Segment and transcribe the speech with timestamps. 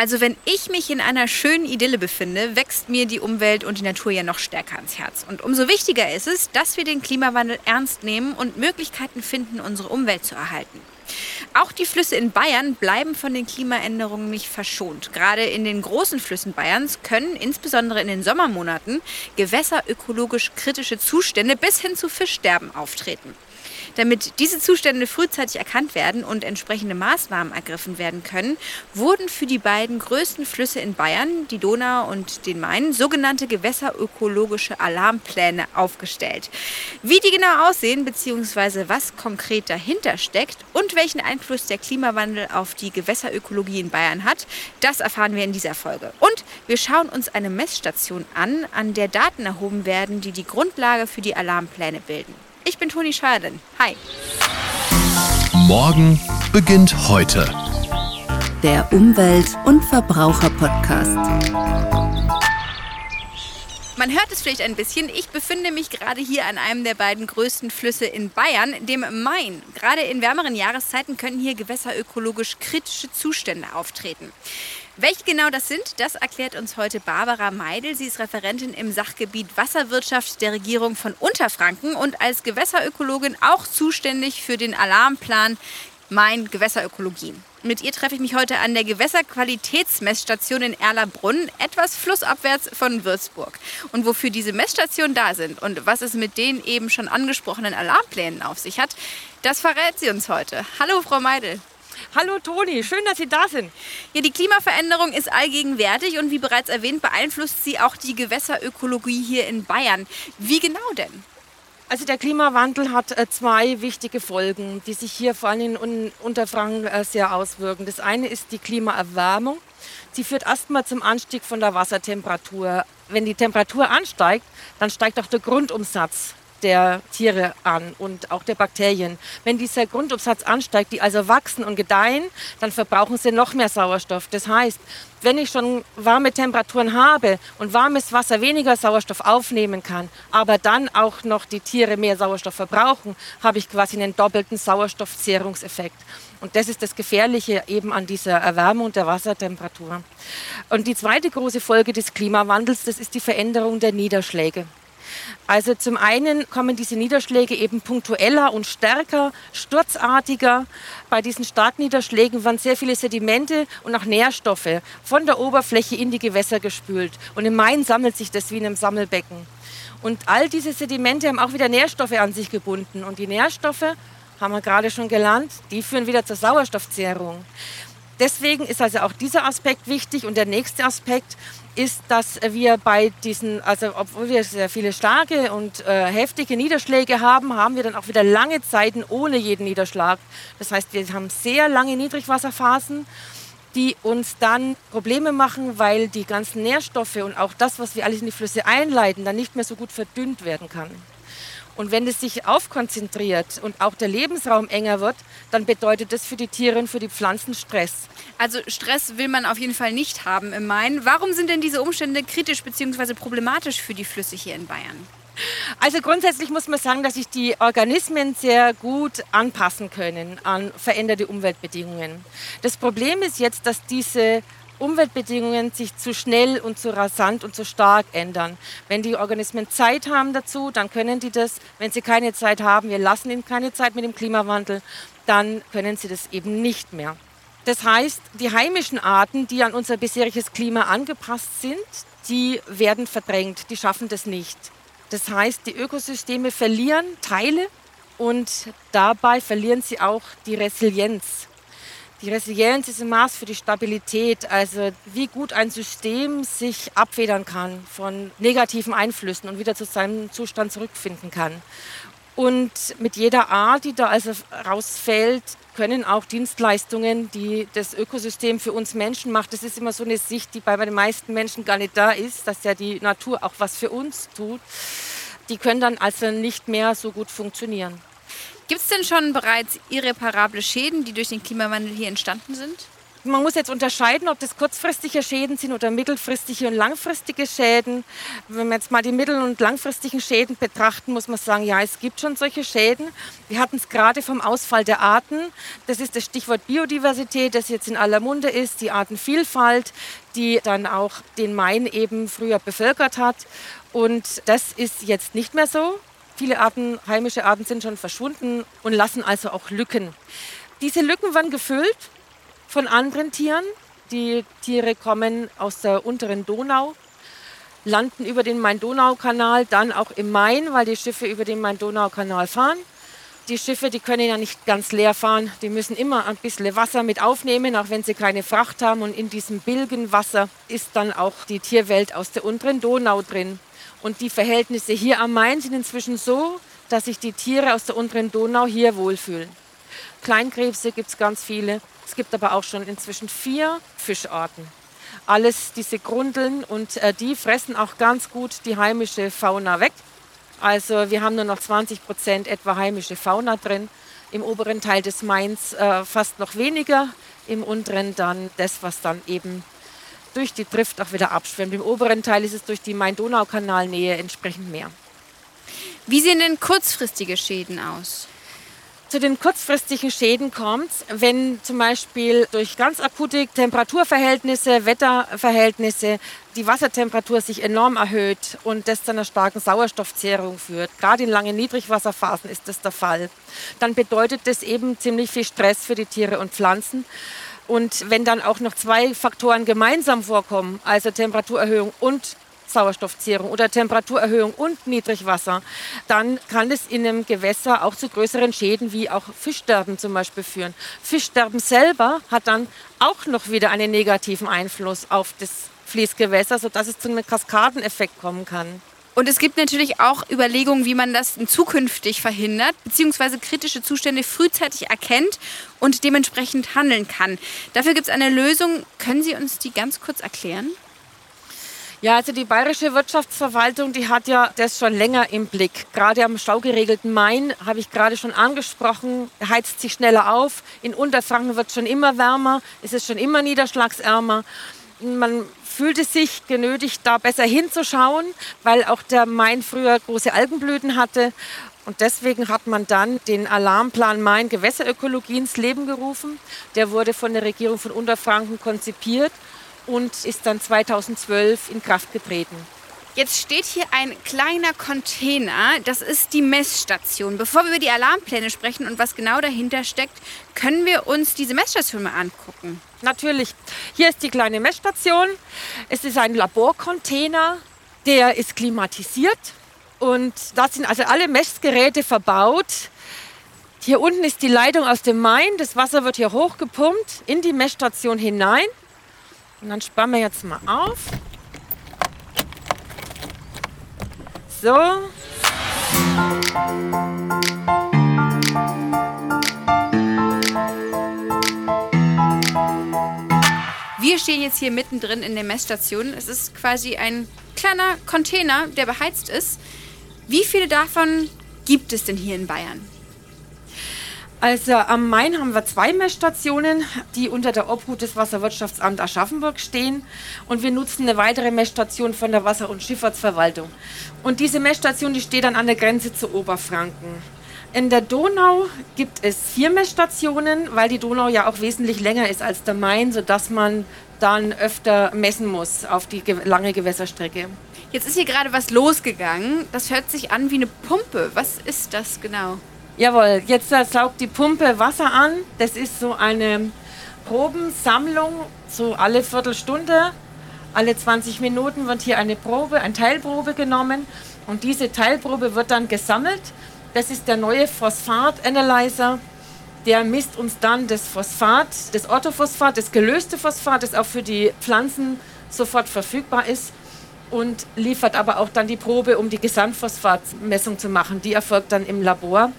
[0.00, 3.82] Also wenn ich mich in einer schönen Idylle befinde, wächst mir die Umwelt und die
[3.82, 5.26] Natur ja noch stärker ans Herz.
[5.28, 9.90] Und umso wichtiger ist es, dass wir den Klimawandel ernst nehmen und Möglichkeiten finden, unsere
[9.90, 10.80] Umwelt zu erhalten.
[11.52, 15.12] Auch die Flüsse in Bayern bleiben von den Klimaänderungen nicht verschont.
[15.12, 19.02] Gerade in den großen Flüssen Bayerns können insbesondere in den Sommermonaten
[19.36, 23.34] gewässerökologisch kritische Zustände bis hin zu Fischsterben auftreten.
[23.96, 28.56] Damit diese Zustände frühzeitig erkannt werden und entsprechende Maßnahmen ergriffen werden können,
[28.94, 34.80] wurden für die beiden größten Flüsse in Bayern, die Donau und den Main, sogenannte gewässerökologische
[34.80, 36.50] Alarmpläne aufgestellt.
[37.02, 38.84] Wie die genau aussehen bzw.
[38.88, 44.46] was konkret dahinter steckt und welchen Einfluss der Klimawandel auf die Gewässerökologie in Bayern hat,
[44.80, 46.12] das erfahren wir in dieser Folge.
[46.20, 51.06] Und wir schauen uns eine Messstation an, an der Daten erhoben werden, die die Grundlage
[51.06, 52.49] für die Alarmpläne bilden.
[52.64, 53.60] Ich bin Toni Scheuerlen.
[53.78, 53.96] Hi.
[55.66, 56.20] Morgen
[56.52, 57.44] beginnt heute.
[58.62, 61.16] Der Umwelt- und Verbraucher-Podcast.
[63.96, 65.08] Man hört es vielleicht ein bisschen.
[65.10, 69.62] Ich befinde mich gerade hier an einem der beiden größten Flüsse in Bayern, dem Main.
[69.74, 74.32] Gerade in wärmeren Jahreszeiten können hier gewässerökologisch kritische Zustände auftreten.
[74.96, 77.94] Welche genau das sind, das erklärt uns heute Barbara Meidel.
[77.94, 84.42] Sie ist Referentin im Sachgebiet Wasserwirtschaft der Regierung von Unterfranken und als Gewässerökologin auch zuständig
[84.42, 85.56] für den Alarmplan
[86.08, 87.34] Main Gewässerökologie.
[87.62, 93.58] Mit ihr treffe ich mich heute an der Gewässerqualitätsmessstation in Erlabrunn, etwas flussabwärts von Würzburg.
[93.92, 98.42] Und wofür diese Messstationen da sind und was es mit den eben schon angesprochenen Alarmplänen
[98.42, 98.96] auf sich hat,
[99.42, 100.66] das verrät sie uns heute.
[100.80, 101.60] Hallo, Frau Meidel.
[102.14, 103.70] Hallo Toni, schön, dass Sie da sind.
[104.14, 109.46] Ja, die Klimaveränderung ist allgegenwärtig und wie bereits erwähnt, beeinflusst sie auch die Gewässerökologie hier
[109.46, 110.06] in Bayern.
[110.38, 111.24] Wie genau denn?
[111.88, 116.86] Also der Klimawandel hat äh, zwei wichtige Folgen, die sich hier vor allem in Unterfranken
[116.86, 117.86] äh, sehr auswirken.
[117.86, 119.58] Das eine ist die Klimaerwärmung.
[120.12, 122.84] Sie führt erstmal zum Anstieg von der Wassertemperatur.
[123.08, 124.44] Wenn die Temperatur ansteigt,
[124.78, 129.18] dann steigt auch der Grundumsatz der Tiere an und auch der Bakterien.
[129.44, 132.24] Wenn dieser Grundumsatz ansteigt, die also wachsen und gedeihen,
[132.60, 134.28] dann verbrauchen sie noch mehr Sauerstoff.
[134.30, 134.78] Das heißt,
[135.22, 140.88] wenn ich schon warme Temperaturen habe und warmes Wasser weniger Sauerstoff aufnehmen kann, aber dann
[140.90, 145.96] auch noch die Tiere mehr Sauerstoff verbrauchen, habe ich quasi einen doppelten Sauerstoffzehrungseffekt.
[146.40, 150.02] Und das ist das Gefährliche eben an dieser Erwärmung der Wassertemperatur.
[150.70, 154.66] Und die zweite große Folge des Klimawandels, das ist die Veränderung der Niederschläge.
[155.46, 160.66] Also zum einen kommen diese Niederschläge eben punktueller und stärker, sturzartiger.
[161.08, 166.18] Bei diesen Starkniederschlägen werden sehr viele Sedimente und auch Nährstoffe von der Oberfläche in die
[166.18, 167.12] Gewässer gespült.
[167.34, 169.46] Und im Main sammelt sich das wie in einem Sammelbecken.
[170.02, 173.04] Und all diese Sedimente haben auch wieder Nährstoffe an sich gebunden.
[173.04, 173.84] Und die Nährstoffe,
[174.40, 177.44] haben wir gerade schon gelernt, die führen wieder zur Sauerstoffzehrung.
[178.20, 180.26] Deswegen ist also auch dieser Aspekt wichtig.
[180.26, 181.36] Und der nächste Aspekt
[181.74, 187.20] ist, dass wir bei diesen, also obwohl wir sehr viele starke und äh, heftige Niederschläge
[187.20, 190.18] haben, haben wir dann auch wieder lange Zeiten ohne jeden Niederschlag.
[190.58, 193.06] Das heißt, wir haben sehr lange Niedrigwasserphasen,
[193.74, 198.20] die uns dann Probleme machen, weil die ganzen Nährstoffe und auch das, was wir alles
[198.20, 200.90] in die Flüsse einleiten, dann nicht mehr so gut verdünnt werden kann.
[201.80, 205.16] Und wenn es sich aufkonzentriert und auch der Lebensraum enger wird,
[205.50, 208.06] dann bedeutet das für die Tiere und für die Pflanzen Stress.
[208.36, 211.06] Also Stress will man auf jeden Fall nicht haben im Main.
[211.06, 213.14] Warum sind denn diese Umstände kritisch bzw.
[213.14, 215.06] problematisch für die Flüsse hier in Bayern?
[215.78, 221.28] Also grundsätzlich muss man sagen, dass sich die Organismen sehr gut anpassen können an veränderte
[221.28, 222.22] Umweltbedingungen.
[222.60, 224.42] Das Problem ist jetzt, dass diese
[224.80, 228.58] Umweltbedingungen sich zu schnell und zu rasant und zu stark ändern.
[228.88, 231.56] Wenn die Organismen Zeit haben dazu, dann können die das.
[231.78, 234.82] Wenn sie keine Zeit haben, wir lassen ihnen keine Zeit mit dem Klimawandel,
[235.26, 237.16] dann können sie das eben nicht mehr.
[237.66, 241.78] Das heißt, die heimischen Arten, die an unser bisheriges Klima angepasst sind,
[242.28, 244.58] die werden verdrängt, die schaffen das nicht.
[245.10, 247.66] Das heißt, die Ökosysteme verlieren Teile
[248.16, 248.50] und
[248.92, 251.48] dabei verlieren sie auch die Resilienz.
[252.22, 257.46] Die Resilienz ist ein Maß für die Stabilität, also wie gut ein System sich abfedern
[257.46, 261.62] kann von negativen Einflüssen und wieder zu seinem Zustand zurückfinden kann.
[262.36, 264.32] Und mit jeder Art, die da also
[264.66, 265.42] rausfällt,
[265.74, 270.18] können auch Dienstleistungen, die das Ökosystem für uns Menschen macht, das ist immer so eine
[270.18, 273.54] Sicht, die bei den meisten Menschen gar nicht da ist, dass ja die Natur auch
[273.56, 274.60] was für uns tut,
[275.48, 277.98] die können dann also nicht mehr so gut funktionieren.
[278.68, 282.86] Gibt es denn schon bereits irreparable Schäden, die durch den Klimawandel hier entstanden sind?
[283.22, 288.02] Man muss jetzt unterscheiden, ob das kurzfristige Schäden sind oder mittelfristige und langfristige Schäden.
[288.48, 291.98] Wenn wir jetzt mal die mittel- und langfristigen Schäden betrachten, muss man sagen, ja, es
[291.98, 293.08] gibt schon solche Schäden.
[293.50, 295.52] Wir hatten es gerade vom Ausfall der Arten.
[295.86, 299.92] Das ist das Stichwort Biodiversität, das jetzt in aller Munde ist, die Artenvielfalt,
[300.34, 303.36] die dann auch den Main eben früher bevölkert hat.
[303.92, 306.00] Und das ist jetzt nicht mehr so.
[306.40, 310.14] Viele Arten, heimische Arten sind schon verschwunden und lassen also auch Lücken.
[310.80, 311.98] Diese Lücken werden gefüllt
[312.66, 313.62] von anderen Tieren.
[314.10, 316.94] Die Tiere kommen aus der unteren Donau,
[317.84, 322.78] landen über den Main-Donau-Kanal, dann auch im Main, weil die Schiffe über den Main-Donau-Kanal fahren.
[323.50, 327.02] Die Schiffe, die können ja nicht ganz leer fahren, die müssen immer ein bisschen Wasser
[327.02, 329.02] mit aufnehmen, auch wenn sie keine Fracht haben.
[329.02, 333.60] Und in diesem Bilgenwasser ist dann auch die Tierwelt aus der unteren Donau drin.
[334.02, 337.96] Und die Verhältnisse hier am Main sind inzwischen so, dass sich die Tiere aus der
[337.96, 339.48] unteren Donau hier wohlfühlen.
[340.22, 341.80] Kleinkrebse gibt es ganz viele.
[342.06, 344.66] Es gibt aber auch schon inzwischen vier Fischarten.
[345.26, 349.92] Alles diese Grundeln und äh, die fressen auch ganz gut die heimische Fauna weg.
[350.60, 353.88] Also wir haben nur noch 20 Prozent etwa heimische Fauna drin.
[354.32, 357.08] Im oberen Teil des Mains äh, fast noch weniger,
[357.46, 359.64] im unteren dann das, was dann eben
[360.34, 361.74] durch die Drift auch wieder abschwemmt.
[361.74, 364.90] Im oberen Teil ist es durch die Main-Donau-Kanalnähe entsprechend mehr.
[366.06, 368.26] Wie sehen denn kurzfristige Schäden aus?
[369.10, 376.20] Zu den kurzfristigen Schäden kommt wenn zum Beispiel durch ganz akute Temperaturverhältnisse, Wetterverhältnisse
[376.54, 380.96] die Wassertemperatur sich enorm erhöht und das zu einer starken Sauerstoffzehrung führt.
[380.98, 383.30] Gerade in langen Niedrigwasserphasen ist das der Fall.
[383.80, 387.04] Dann bedeutet das eben ziemlich viel Stress für die Tiere und Pflanzen.
[387.70, 392.36] Und wenn dann auch noch zwei Faktoren gemeinsam vorkommen, also Temperaturerhöhung und
[392.66, 395.62] Sauerstoffzehrung oder Temperaturerhöhung und Niedrigwasser,
[396.08, 400.42] dann kann es in einem Gewässer auch zu größeren Schäden wie auch Fischsterben zum Beispiel
[400.42, 400.74] führen.
[401.00, 402.66] Fischsterben selber hat dann
[402.98, 405.50] auch noch wieder einen negativen Einfluss auf das
[405.86, 408.82] Fließgewässer, sodass es zu einem Kaskadeneffekt kommen kann.
[409.20, 414.88] Und es gibt natürlich auch Überlegungen, wie man das zukünftig verhindert, beziehungsweise kritische Zustände frühzeitig
[414.88, 415.38] erkennt
[415.78, 417.36] und dementsprechend handeln kann.
[417.74, 418.82] Dafür gibt es eine Lösung.
[418.96, 420.70] Können Sie uns die ganz kurz erklären?
[422.00, 425.92] Ja, also die bayerische Wirtschaftsverwaltung, die hat ja das schon länger im Blick.
[425.92, 430.62] Gerade am staugeregelten Main habe ich gerade schon angesprochen, heizt sich schneller auf.
[430.80, 434.44] In Unterfranken wird es schon immer wärmer, es ist schon immer niederschlagsärmer.
[435.00, 438.26] Man fühlte sich genötigt, da besser hinzuschauen,
[438.62, 441.32] weil auch der Main früher große Algenblüten hatte.
[441.86, 446.38] Und deswegen hat man dann den Alarmplan Main Gewässerökologie ins Leben gerufen.
[446.74, 449.32] Der wurde von der Regierung von Unterfranken konzipiert
[449.86, 452.56] und ist dann 2012 in Kraft getreten.
[453.16, 457.38] Jetzt steht hier ein kleiner Container, das ist die Messstation.
[457.38, 460.16] Bevor wir über die Alarmpläne sprechen und was genau dahinter steckt,
[460.54, 462.80] können wir uns diese Messstation mal angucken.
[463.02, 463.54] Natürlich.
[463.96, 465.26] Hier ist die kleine Messstation.
[465.88, 467.58] Es ist ein Laborcontainer,
[468.06, 469.38] der ist klimatisiert
[469.98, 472.90] und da sind also alle Messgeräte verbaut.
[473.80, 475.48] Hier unten ist die Leitung aus dem Main.
[475.58, 478.66] Das Wasser wird hier hochgepumpt in die Messstation hinein.
[479.62, 480.98] Und dann spannen wir jetzt mal auf.
[484.62, 484.76] So.
[493.98, 496.12] Wir stehen jetzt hier mittendrin in der Messstation.
[496.12, 497.26] Es ist quasi ein
[497.56, 499.60] kleiner Container, der beheizt ist.
[500.28, 501.30] Wie viele davon
[501.64, 502.86] gibt es denn hier in Bayern?
[504.42, 506.82] Also am Main haben wir zwei Messstationen,
[507.14, 510.02] die unter der Obhut des Wasserwirtschaftsamts Aschaffenburg stehen.
[510.48, 513.68] Und wir nutzen eine weitere Messstation von der Wasser- und Schifffahrtsverwaltung.
[514.22, 517.16] Und diese Messstation, die steht an der Grenze zu Oberfranken.
[517.74, 518.64] In der Donau
[518.96, 523.12] gibt es vier Messstationen, weil die Donau ja auch wesentlich länger ist als der Main,
[523.12, 523.84] sodass man
[524.20, 527.48] dann öfter messen muss auf die lange Gewässerstrecke.
[527.92, 529.66] Jetzt ist hier gerade was losgegangen.
[529.70, 531.30] Das hört sich an wie eine Pumpe.
[531.34, 532.58] Was ist das genau?
[533.00, 535.32] Jawohl, jetzt saugt die Pumpe Wasser an.
[535.56, 536.70] Das ist so eine
[537.24, 540.10] Probensammlung, so alle Viertelstunde,
[540.74, 544.06] alle 20 Minuten wird hier eine Probe, eine Teilprobe genommen
[544.46, 546.42] und diese Teilprobe wird dann gesammelt.
[546.92, 549.18] Das ist der neue Phosphat-Analyzer.
[549.86, 554.52] Der misst uns dann das Phosphat, das Orthophosphat, das gelöste Phosphat, das auch für die
[554.60, 556.74] Pflanzen sofort verfügbar ist
[557.30, 561.22] und liefert aber auch dann die Probe, um die Gesamtphosphatmessung zu machen.
[561.22, 562.52] Die erfolgt dann im Labor.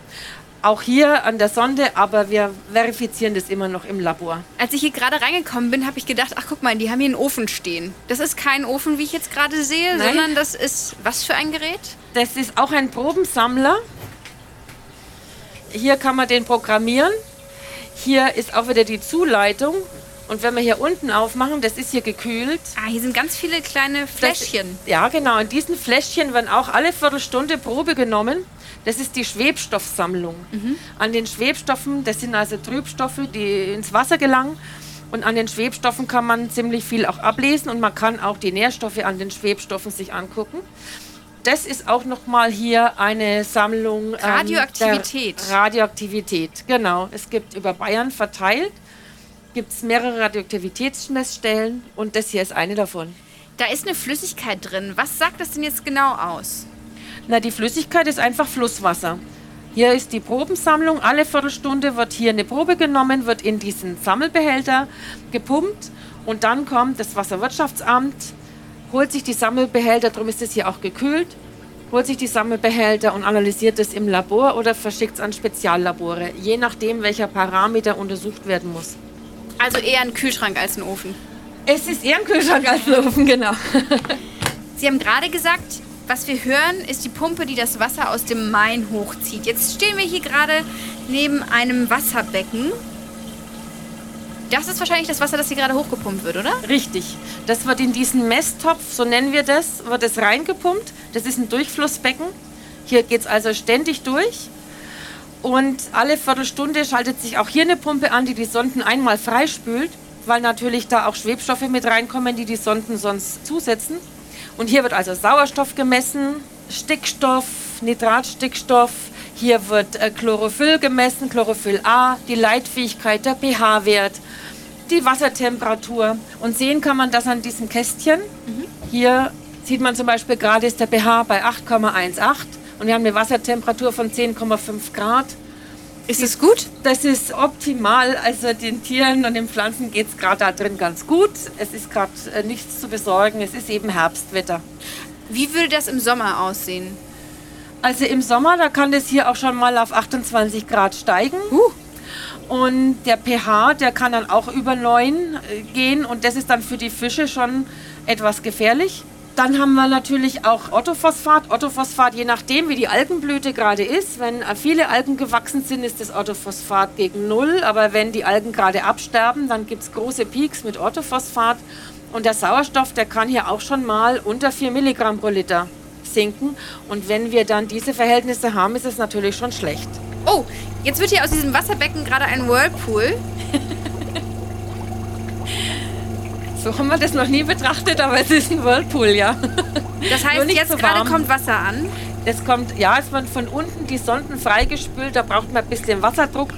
[0.64, 4.44] Auch hier an der Sonde, aber wir verifizieren das immer noch im Labor.
[4.60, 7.08] Als ich hier gerade reingekommen bin, habe ich gedacht, ach guck mal, die haben hier
[7.08, 7.96] einen Ofen stehen.
[8.08, 10.08] Das ist kein Ofen, wie ich jetzt gerade sehe, Nein.
[10.08, 11.80] sondern das ist was für ein Gerät?
[12.14, 13.78] Das ist auch ein Probensammler.
[15.72, 17.12] Hier kann man den programmieren.
[17.96, 19.76] Hier ist auch wieder die Zuleitung
[20.32, 22.62] Und wenn wir hier unten aufmachen, das ist hier gekühlt.
[22.78, 24.78] Ah, hier sind ganz viele kleine Fläschchen.
[24.80, 25.38] Das, ja, genau.
[25.40, 28.46] In diesen Fläschchen werden auch alle Viertelstunde Probe genommen.
[28.86, 30.36] Das ist die Schwebstoffsammlung.
[30.54, 30.78] Mhm.
[30.98, 34.58] An den Schwebstoffen, das sind also Trübstoffe, die ins Wasser gelangen.
[35.12, 38.54] Und an den Schwebstoffen kann man ziemlich viel auch ablesen und man kann auch die
[38.54, 40.60] Nährstoffe an den Schwebstoffen sich angucken.
[41.44, 44.14] Das ist auch nochmal hier eine Sammlung.
[44.14, 45.36] Ähm, Radioaktivität.
[45.50, 47.10] Radioaktivität, genau.
[47.12, 48.72] Es gibt über Bayern verteilt,
[49.54, 53.14] gibt es mehrere Radioaktivitätsmessstellen und das hier ist eine davon.
[53.58, 54.94] Da ist eine Flüssigkeit drin.
[54.96, 56.66] Was sagt das denn jetzt genau aus?
[57.28, 59.20] Na, die Flüssigkeit ist einfach Flusswasser.
[59.76, 61.00] Hier ist die Probensammlung.
[61.00, 64.88] Alle Viertelstunde wird hier eine Probe genommen, wird in diesen Sammelbehälter
[65.32, 65.92] gepumpt
[66.26, 68.16] und dann kommt das Wasserwirtschaftsamt,
[68.92, 71.28] holt sich die Sammelbehälter, darum ist es hier auch gekühlt,
[71.92, 76.58] holt sich die Sammelbehälter und analysiert es im Labor oder verschickt es an Speziallabore, je
[76.58, 78.96] nachdem, welcher Parameter untersucht werden muss.
[79.62, 81.14] Also eher ein Kühlschrank als ein Ofen.
[81.66, 83.52] Es ist eher ein Kühlschrank als ein Ofen, genau.
[84.76, 88.50] Sie haben gerade gesagt, was wir hören, ist die Pumpe, die das Wasser aus dem
[88.50, 89.46] Main hochzieht.
[89.46, 90.66] Jetzt stehen wir hier gerade
[91.08, 92.72] neben einem Wasserbecken.
[94.50, 96.52] Das ist wahrscheinlich das Wasser, das hier gerade hochgepumpt wird, oder?
[96.68, 97.16] Richtig.
[97.46, 100.92] Das wird in diesen Messtopf, so nennen wir das, wird es reingepumpt.
[101.14, 102.26] Das ist ein Durchflussbecken.
[102.86, 104.50] Hier geht es also ständig durch.
[105.42, 109.90] Und alle Viertelstunde schaltet sich auch hier eine Pumpe an, die die Sonden einmal freispült,
[110.26, 113.98] weil natürlich da auch Schwebstoffe mit reinkommen, die die Sonden sonst zusetzen.
[114.58, 116.36] Und hier wird also Sauerstoff gemessen,
[116.70, 117.46] Stickstoff,
[117.82, 118.92] Nitratstickstoff.
[119.36, 124.14] Hier wird äh, Chlorophyll gemessen, Chlorophyll A, die Leitfähigkeit, der pH-Wert,
[124.92, 126.18] die Wassertemperatur.
[126.40, 128.20] Und sehen kann man das an diesem Kästchen.
[128.20, 128.66] Mhm.
[128.92, 129.32] Hier
[129.64, 132.20] sieht man zum Beispiel gerade ist der pH bei 8,18
[132.82, 135.28] und wir haben eine Wassertemperatur von 10,5 Grad.
[136.08, 136.66] Ist es gut?
[136.82, 138.18] Das ist optimal.
[138.18, 141.30] Also den Tieren und den Pflanzen geht es gerade da drin ganz gut.
[141.60, 143.40] Es ist gerade äh, nichts zu besorgen.
[143.40, 144.62] Es ist eben Herbstwetter.
[145.30, 146.98] Wie würde das im Sommer aussehen?
[147.84, 151.38] Also im Sommer, da kann das hier auch schon mal auf 28 Grad steigen.
[151.52, 151.72] Uh.
[152.50, 156.04] Und der pH, der kann dann auch über 9 äh, gehen.
[156.04, 157.68] Und das ist dann für die Fische schon
[158.08, 159.04] etwas gefährlich.
[159.36, 161.50] Dann haben wir natürlich auch Orthophosphat.
[161.50, 164.20] Orthophosphat, je nachdem, wie die Algenblüte gerade ist.
[164.20, 167.64] Wenn viele Algen gewachsen sind, ist das Orthophosphat gegen Null.
[167.64, 171.58] Aber wenn die Algen gerade absterben, dann gibt es große Peaks mit Orthophosphat.
[172.12, 175.68] Und der Sauerstoff, der kann hier auch schon mal unter 4 Milligramm pro Liter
[176.04, 176.58] sinken.
[176.90, 179.90] Und wenn wir dann diese Verhältnisse haben, ist es natürlich schon schlecht.
[180.26, 180.44] Oh,
[180.84, 183.18] jetzt wird hier aus diesem Wasserbecken gerade ein Whirlpool.
[186.64, 189.36] So haben wir das noch nie betrachtet, aber es ist ein Whirlpool, ja.
[190.08, 191.90] Das heißt, jetzt so gerade kommt Wasser an?
[192.24, 196.04] Es kommt, ja, es werden von unten die Sonden freigespült, da braucht man ein bisschen
[196.04, 196.54] Wasserdruck,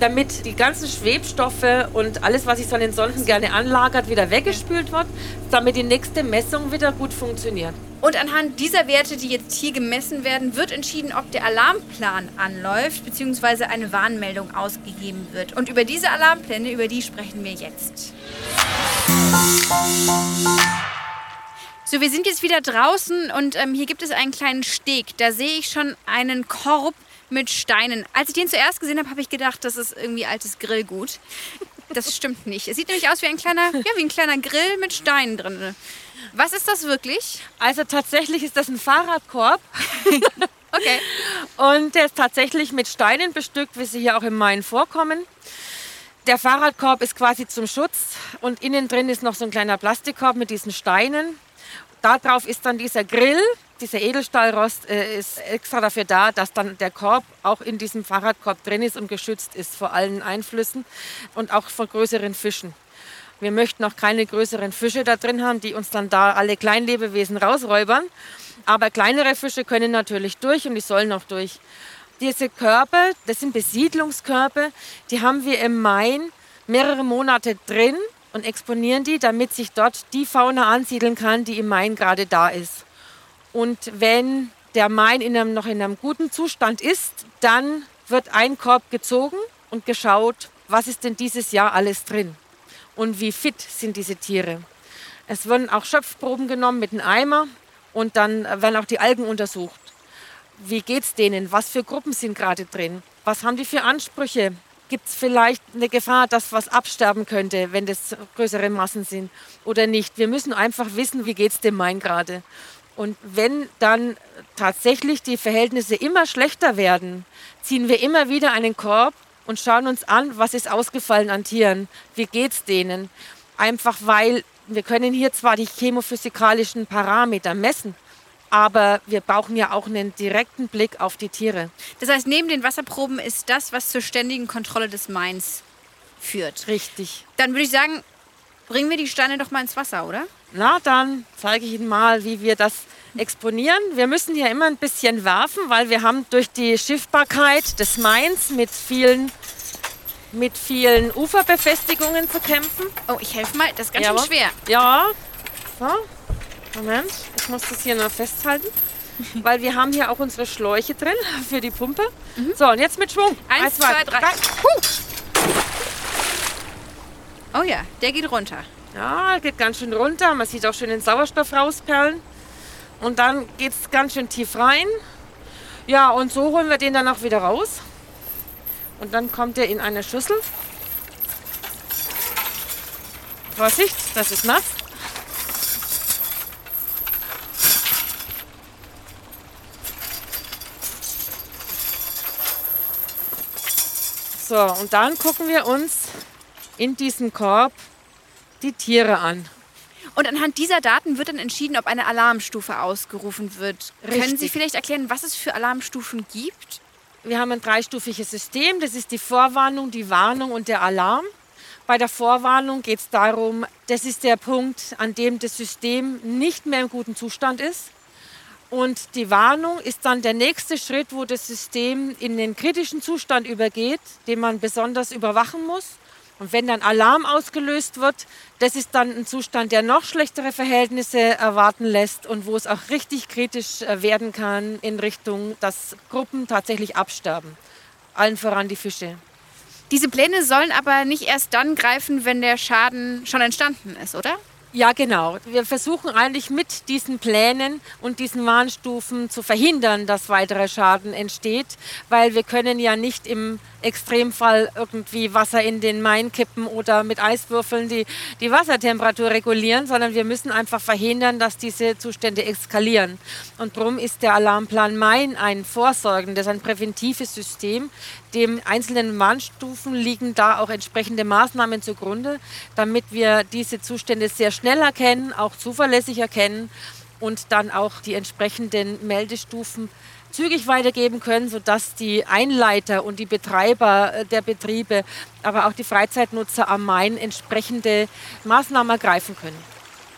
[0.00, 4.30] damit die ganzen Schwebstoffe und alles, was sich so an den Sonden gerne anlagert, wieder
[4.30, 5.06] weggespült wird,
[5.50, 7.74] damit die nächste Messung wieder gut funktioniert.
[8.00, 13.04] Und anhand dieser Werte, die jetzt hier gemessen werden, wird entschieden, ob der Alarmplan anläuft
[13.04, 13.64] bzw.
[13.64, 15.52] eine Warnmeldung ausgegeben wird.
[15.52, 18.14] Und über diese Alarmpläne, über die sprechen wir jetzt.
[21.84, 25.16] So, wir sind jetzt wieder draußen und ähm, hier gibt es einen kleinen Steg.
[25.18, 26.94] Da sehe ich schon einen Korb
[27.28, 28.06] mit Steinen.
[28.14, 31.18] Als ich den zuerst gesehen habe, habe ich gedacht, das ist irgendwie altes Grillgut.
[31.90, 32.68] Das stimmt nicht.
[32.68, 35.74] Es sieht nämlich aus wie ein kleiner, ja, wie ein kleiner Grill mit Steinen drin.
[36.32, 37.40] Was ist das wirklich?
[37.58, 39.60] Also tatsächlich ist das ein Fahrradkorb.
[40.72, 40.98] okay.
[41.58, 45.26] Und der ist tatsächlich mit Steinen bestückt, wie sie hier auch im Main vorkommen.
[46.28, 50.36] Der Fahrradkorb ist quasi zum Schutz und innen drin ist noch so ein kleiner Plastikkorb
[50.36, 51.36] mit diesen Steinen.
[52.00, 53.40] Darauf ist dann dieser Grill,
[53.80, 58.62] dieser Edelstahlrost äh, ist extra dafür da, dass dann der Korb auch in diesem Fahrradkorb
[58.62, 60.84] drin ist und geschützt ist vor allen Einflüssen
[61.34, 62.72] und auch vor größeren Fischen.
[63.40, 67.36] Wir möchten auch keine größeren Fische da drin haben, die uns dann da alle Kleinlebewesen
[67.36, 68.04] rausräubern.
[68.64, 71.58] Aber kleinere Fische können natürlich durch und die sollen auch durch.
[72.22, 74.70] Diese Körper, das sind Besiedlungskörper,
[75.10, 76.30] die haben wir im Main
[76.68, 77.96] mehrere Monate drin
[78.32, 82.48] und exponieren die, damit sich dort die Fauna ansiedeln kann, die im Main gerade da
[82.48, 82.84] ist.
[83.52, 88.56] Und wenn der Main in einem, noch in einem guten Zustand ist, dann wird ein
[88.56, 89.38] Korb gezogen
[89.70, 92.36] und geschaut, was ist denn dieses Jahr alles drin
[92.94, 94.62] und wie fit sind diese Tiere.
[95.26, 97.48] Es werden auch Schöpfproben genommen mit einem Eimer
[97.92, 99.81] und dann werden auch die Algen untersucht
[100.64, 101.52] wie geht es denen?
[101.52, 103.02] Was für Gruppen sind gerade drin?
[103.24, 104.52] Was haben die für Ansprüche?
[104.88, 109.30] Gibt es vielleicht eine Gefahr, dass was absterben könnte, wenn das größere Massen sind
[109.64, 110.18] oder nicht?
[110.18, 112.42] Wir müssen einfach wissen, wie geht es dem Main gerade.
[112.94, 114.16] Und wenn dann
[114.56, 117.24] tatsächlich die Verhältnisse immer schlechter werden,
[117.62, 119.14] ziehen wir immer wieder einen Korb
[119.46, 123.08] und schauen uns an, was ist ausgefallen an Tieren, wie geht es denen.
[123.56, 127.94] Einfach weil wir können hier zwar die chemophysikalischen Parameter messen,
[128.52, 131.70] aber wir brauchen ja auch einen direkten Blick auf die Tiere.
[132.00, 135.62] Das heißt, neben den Wasserproben ist das, was zur ständigen Kontrolle des Mains
[136.20, 136.68] führt.
[136.68, 137.24] Richtig.
[137.38, 138.04] Dann würde ich sagen,
[138.68, 140.26] bringen wir die Steine doch mal ins Wasser, oder?
[140.52, 142.74] Na, dann zeige ich Ihnen mal, wie wir das
[143.16, 143.80] exponieren.
[143.94, 148.50] Wir müssen hier immer ein bisschen werfen, weil wir haben durch die Schiffbarkeit des Mains
[148.50, 149.32] mit vielen,
[150.32, 152.84] mit vielen Uferbefestigungen zu kämpfen.
[153.08, 153.68] Oh, ich helfe mal.
[153.76, 154.18] Das ist ganz Jawohl.
[154.20, 154.50] schön schwer.
[154.68, 155.06] Ja.
[155.78, 155.88] So.
[156.74, 158.66] Moment, ich muss das hier noch festhalten.
[159.34, 161.14] Weil wir haben hier auch unsere Schläuche drin
[161.48, 162.02] für die Pumpe.
[162.56, 163.36] So, und jetzt mit Schwung.
[163.48, 164.20] Eins, zwei, drei.
[164.20, 164.80] Huh.
[167.54, 168.64] Oh ja, der geht runter.
[168.94, 170.34] Ja, geht ganz schön runter.
[170.34, 172.20] Man sieht auch schön den Sauerstoff rausperlen.
[173.00, 174.86] Und dann geht es ganz schön tief rein.
[175.86, 177.80] Ja, und so holen wir den dann auch wieder raus.
[179.00, 180.36] Und dann kommt er in eine Schüssel.
[183.56, 184.62] Vorsicht, das ist nass.
[194.52, 196.08] So, und dann gucken wir uns
[196.76, 197.72] in diesem Korb
[198.60, 199.48] die Tiere an.
[200.14, 203.94] Und anhand dieser Daten wird dann entschieden, ob eine Alarmstufe ausgerufen wird.
[204.02, 204.52] Können Sie Richtig.
[204.52, 206.82] vielleicht erklären, was es für Alarmstufen gibt?
[207.24, 208.78] Wir haben ein dreistufiges System.
[208.78, 211.24] Das ist die Vorwarnung, die Warnung und der Alarm.
[211.86, 216.66] Bei der Vorwarnung geht es darum, das ist der Punkt, an dem das System nicht
[216.66, 217.84] mehr im guten Zustand ist.
[218.72, 223.46] Und die Warnung ist dann der nächste Schritt, wo das System in den kritischen Zustand
[223.46, 225.98] übergeht, den man besonders überwachen muss.
[226.38, 228.26] Und wenn dann Alarm ausgelöst wird,
[228.60, 232.88] das ist dann ein Zustand, der noch schlechtere Verhältnisse erwarten lässt und wo es auch
[232.88, 237.58] richtig kritisch äh, werden kann in Richtung, dass Gruppen tatsächlich absterben.
[238.14, 239.18] Allen voran die Fische.
[239.90, 244.38] Diese Pläne sollen aber nicht erst dann greifen, wenn der Schaden schon entstanden ist, oder?
[244.74, 245.36] Ja, genau.
[245.44, 251.66] Wir versuchen eigentlich mit diesen Plänen und diesen Warnstufen zu verhindern, dass weiterer Schaden entsteht,
[252.08, 257.22] weil wir können ja nicht im Extremfall irgendwie Wasser in den Main kippen oder mit
[257.22, 258.06] Eiswürfeln die,
[258.40, 263.18] die Wassertemperatur regulieren, sondern wir müssen einfach verhindern, dass diese Zustände eskalieren.
[263.58, 267.90] Und darum ist der Alarmplan Main ein vorsorgendes, ein präventives System.
[268.34, 272.40] Dem einzelnen Warnstufen liegen da auch entsprechende Maßnahmen zugrunde,
[272.76, 276.70] damit wir diese Zustände sehr schnell erkennen, auch zuverlässig erkennen
[277.20, 279.88] und dann auch die entsprechenden Meldestufen
[280.32, 285.04] zügig weitergeben können, sodass die Einleiter und die Betreiber äh, der Betriebe,
[285.42, 288.08] aber auch die Freizeitnutzer am Main entsprechende
[288.44, 289.58] Maßnahmen ergreifen können.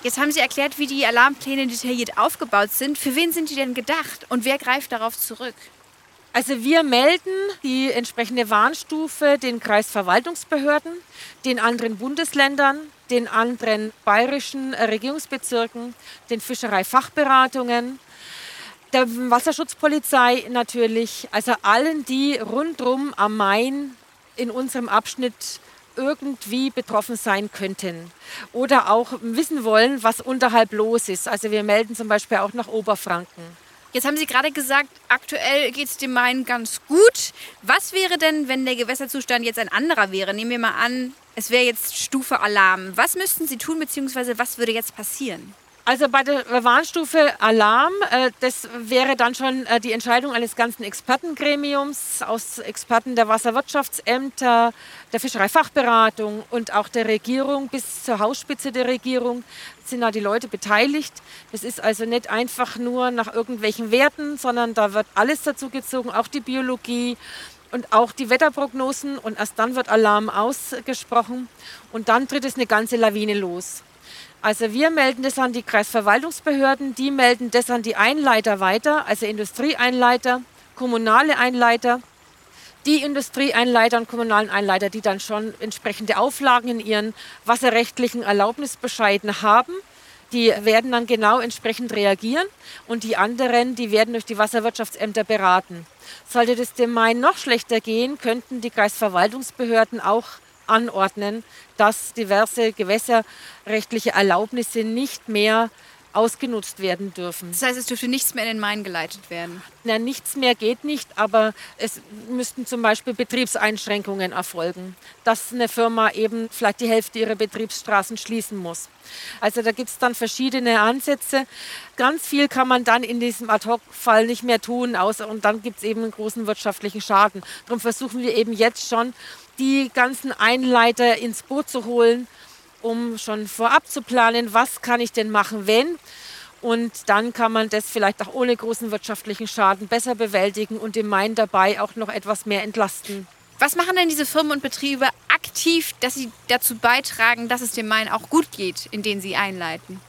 [0.02, 2.98] Jetzt haben Sie erklärt, wie die Alarmpläne detailliert aufgebaut sind.
[2.98, 5.54] Für wen sind die denn gedacht und wer greift darauf zurück?
[6.35, 7.30] Also wir melden
[7.62, 10.92] die entsprechende Warnstufe den Kreisverwaltungsbehörden,
[11.44, 15.94] den anderen Bundesländern, den anderen bayerischen äh, Regierungsbezirken,
[16.30, 17.98] den Fischereifachberatungen,
[18.92, 23.96] der Wasserschutzpolizei natürlich, also allen, die rundrum am Main
[24.36, 25.60] in unserem Abschnitt
[25.96, 28.10] irgendwie betroffen sein könnten
[28.52, 31.28] oder auch wissen wollen, was unterhalb los ist.
[31.28, 33.64] Also wir melden zum Beispiel auch nach Oberfranken.
[33.92, 37.32] Jetzt haben Sie gerade gesagt, aktuell geht es dem Main ganz gut.
[37.62, 40.34] Was wäre denn, wenn der Gewässerzustand jetzt ein anderer wäre?
[40.34, 42.96] Nehmen wir mal an, es wäre jetzt Stufe Alarm.
[42.96, 45.54] Was müssten Sie tun, beziehungsweise was würde jetzt passieren?
[45.86, 50.82] Also bei der Warnstufe Alarm, äh, das wäre dann schon äh, die Entscheidung eines ganzen
[50.82, 54.72] Expertengremiums aus Experten der Wasserwirtschaftsämter,
[55.12, 59.44] der Fischereifachberatung und auch der Regierung bis zur Hausspitze der Regierung
[59.84, 61.12] sind da die Leute beteiligt.
[61.52, 66.08] Das ist also nicht einfach nur nach irgendwelchen Werten, sondern da wird alles dazu gezogen,
[66.08, 67.18] auch die Biologie
[67.74, 71.48] und auch die Wetterprognosen und erst dann wird Alarm ausgesprochen
[71.92, 73.82] und dann tritt es eine ganze Lawine los.
[74.42, 79.26] Also wir melden das an die Kreisverwaltungsbehörden, die melden das an die Einleiter weiter, also
[79.26, 80.40] Industrieeinleiter,
[80.76, 81.98] kommunale Einleiter,
[82.87, 87.12] die Industrieeinleiter und kommunalen Einleiter, die dann schon entsprechende Auflagen in ihren
[87.44, 89.72] wasserrechtlichen Erlaubnisbescheiden haben.
[90.34, 92.46] Die werden dann genau entsprechend reagieren
[92.88, 95.86] und die anderen, die werden durch die Wasserwirtschaftsämter beraten.
[96.28, 100.26] Sollte das dem Main noch schlechter gehen, könnten die Kreisverwaltungsbehörden auch
[100.66, 101.44] anordnen,
[101.76, 105.70] dass diverse gewässerrechtliche Erlaubnisse nicht mehr
[106.14, 107.50] ausgenutzt werden dürfen.
[107.50, 109.62] Das heißt, es dürfte nichts mehr in den Main geleitet werden?
[109.83, 116.11] Na, nichts mehr geht nicht, aber es müssten zum Beispiel Betriebseinschränkungen erfolgen, dass eine Firma
[116.11, 118.88] eben vielleicht die Hälfte ihrer Betriebsstraßen schließen muss.
[119.40, 121.46] Also da gibt es dann verschiedene Ansätze.
[121.96, 125.79] Ganz viel kann man dann in diesem Ad-Hoc-Fall nicht mehr tun, außer und dann gibt
[125.79, 127.42] es eben einen großen wirtschaftlichen Schaden.
[127.66, 129.12] Darum versuchen wir eben jetzt schon,
[129.59, 132.27] die ganzen Einleiter ins Boot zu holen
[132.84, 135.98] um schon vorab zu planen, was kann ich denn machen, wenn.
[136.60, 141.08] Und dann kann man das vielleicht auch ohne großen wirtschaftlichen Schaden besser bewältigen und dem
[141.08, 143.26] Main dabei auch noch etwas mehr entlasten.
[143.58, 147.88] Was machen denn diese Firmen und Betriebe aktiv, dass sie dazu beitragen, dass es dem
[147.88, 150.00] Main auch gut geht, in denen sie einleiten?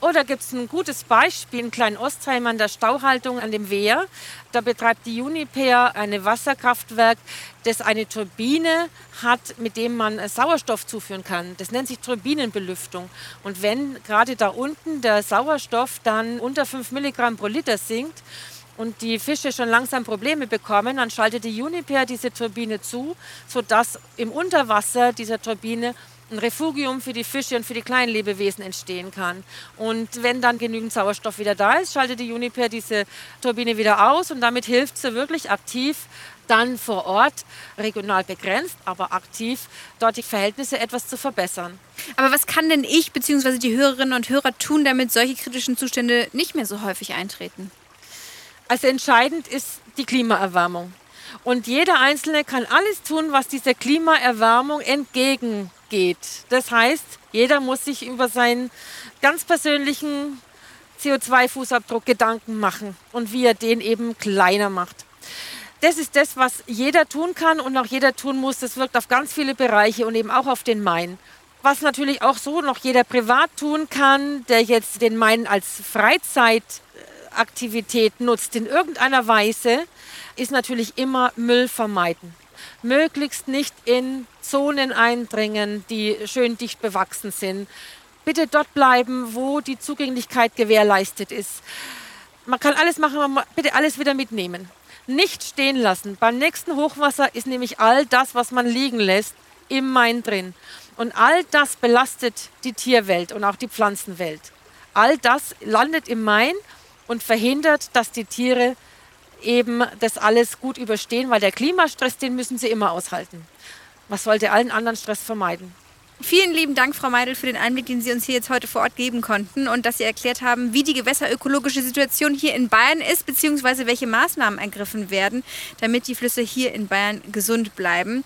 [0.00, 4.06] Da gibt es ein gutes Beispiel in Klein-Ostheim an der Stauhaltung an dem Wehr.
[4.52, 7.18] Da betreibt die Uniper ein Wasserkraftwerk,
[7.64, 8.88] das eine Turbine
[9.22, 11.56] hat, mit dem man Sauerstoff zuführen kann.
[11.58, 13.10] Das nennt sich Turbinenbelüftung.
[13.42, 18.22] Und wenn gerade da unten der Sauerstoff dann unter 5 Milligramm pro Liter sinkt,
[18.76, 23.98] und die Fische schon langsam Probleme bekommen, dann schaltet die Uniper diese Turbine zu, sodass
[24.16, 25.94] im Unterwasser dieser Turbine
[26.30, 29.44] ein Refugium für die Fische und für die kleinen Lebewesen entstehen kann.
[29.76, 33.04] Und wenn dann genügend Sauerstoff wieder da ist, schaltet die Juniper diese
[33.40, 35.96] Turbine wieder aus und damit hilft sie wirklich aktiv
[36.46, 37.44] dann vor Ort,
[37.78, 39.60] regional begrenzt, aber aktiv,
[39.98, 41.78] dort die Verhältnisse etwas zu verbessern.
[42.16, 43.58] Aber was kann denn ich bzw.
[43.58, 47.70] die Hörerinnen und Hörer tun, damit solche kritischen Zustände nicht mehr so häufig eintreten?
[48.68, 50.92] Also entscheidend ist die Klimaerwärmung.
[51.42, 56.18] Und jeder Einzelne kann alles tun, was dieser Klimaerwärmung entgegen geht.
[56.48, 58.70] Das heißt, jeder muss sich über seinen
[59.20, 60.40] ganz persönlichen
[61.02, 65.04] CO2-Fußabdruck Gedanken machen und wie er den eben kleiner macht.
[65.80, 68.60] Das ist das, was jeder tun kann und auch jeder tun muss.
[68.60, 71.18] Das wirkt auf ganz viele Bereiche und eben auch auf den Main.
[71.62, 78.20] Was natürlich auch so noch jeder privat tun kann, der jetzt den Main als Freizeitaktivität
[78.20, 79.84] nutzt in irgendeiner Weise,
[80.36, 82.34] ist natürlich immer Müll vermeiden
[82.82, 87.68] möglichst nicht in Zonen eindringen, die schön dicht bewachsen sind.
[88.24, 91.62] Bitte dort bleiben, wo die Zugänglichkeit gewährleistet ist.
[92.46, 94.68] Man kann alles machen, aber bitte alles wieder mitnehmen.
[95.06, 96.16] Nicht stehen lassen.
[96.18, 99.34] Beim nächsten Hochwasser ist nämlich all das, was man liegen lässt,
[99.68, 100.54] im Main drin.
[100.96, 104.40] Und all das belastet die Tierwelt und auch die Pflanzenwelt.
[104.94, 106.54] All das landet im Main
[107.06, 108.76] und verhindert, dass die Tiere
[109.42, 113.46] eben das alles gut überstehen, weil der Klimastress, den müssen sie immer aushalten.
[114.08, 115.72] Man sollte allen anderen Stress vermeiden.
[116.20, 118.82] Vielen lieben Dank, Frau Meidel, für den Einblick, den Sie uns hier jetzt heute vor
[118.82, 123.00] Ort geben konnten und dass Sie erklärt haben, wie die gewässerökologische Situation hier in Bayern
[123.00, 125.42] ist, beziehungsweise welche Maßnahmen ergriffen werden,
[125.80, 128.24] damit die Flüsse hier in Bayern gesund bleiben.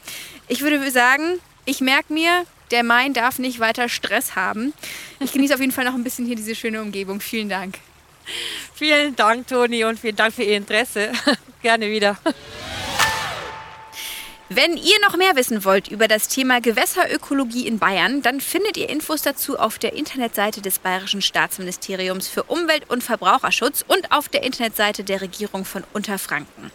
[0.48, 4.74] Ich würde sagen, ich merke mir, der Main darf nicht weiter Stress haben.
[5.20, 7.20] Ich genieße auf jeden Fall noch ein bisschen hier diese schöne Umgebung.
[7.20, 7.78] Vielen Dank.
[8.78, 11.10] Vielen Dank, Toni, und vielen Dank für Ihr Interesse.
[11.62, 12.16] Gerne wieder.
[14.50, 18.88] Wenn ihr noch mehr wissen wollt über das Thema Gewässerökologie in Bayern, dann findet ihr
[18.88, 24.44] Infos dazu auf der Internetseite des Bayerischen Staatsministeriums für Umwelt und Verbraucherschutz und auf der
[24.44, 26.70] Internetseite der Regierung von Unterfranken.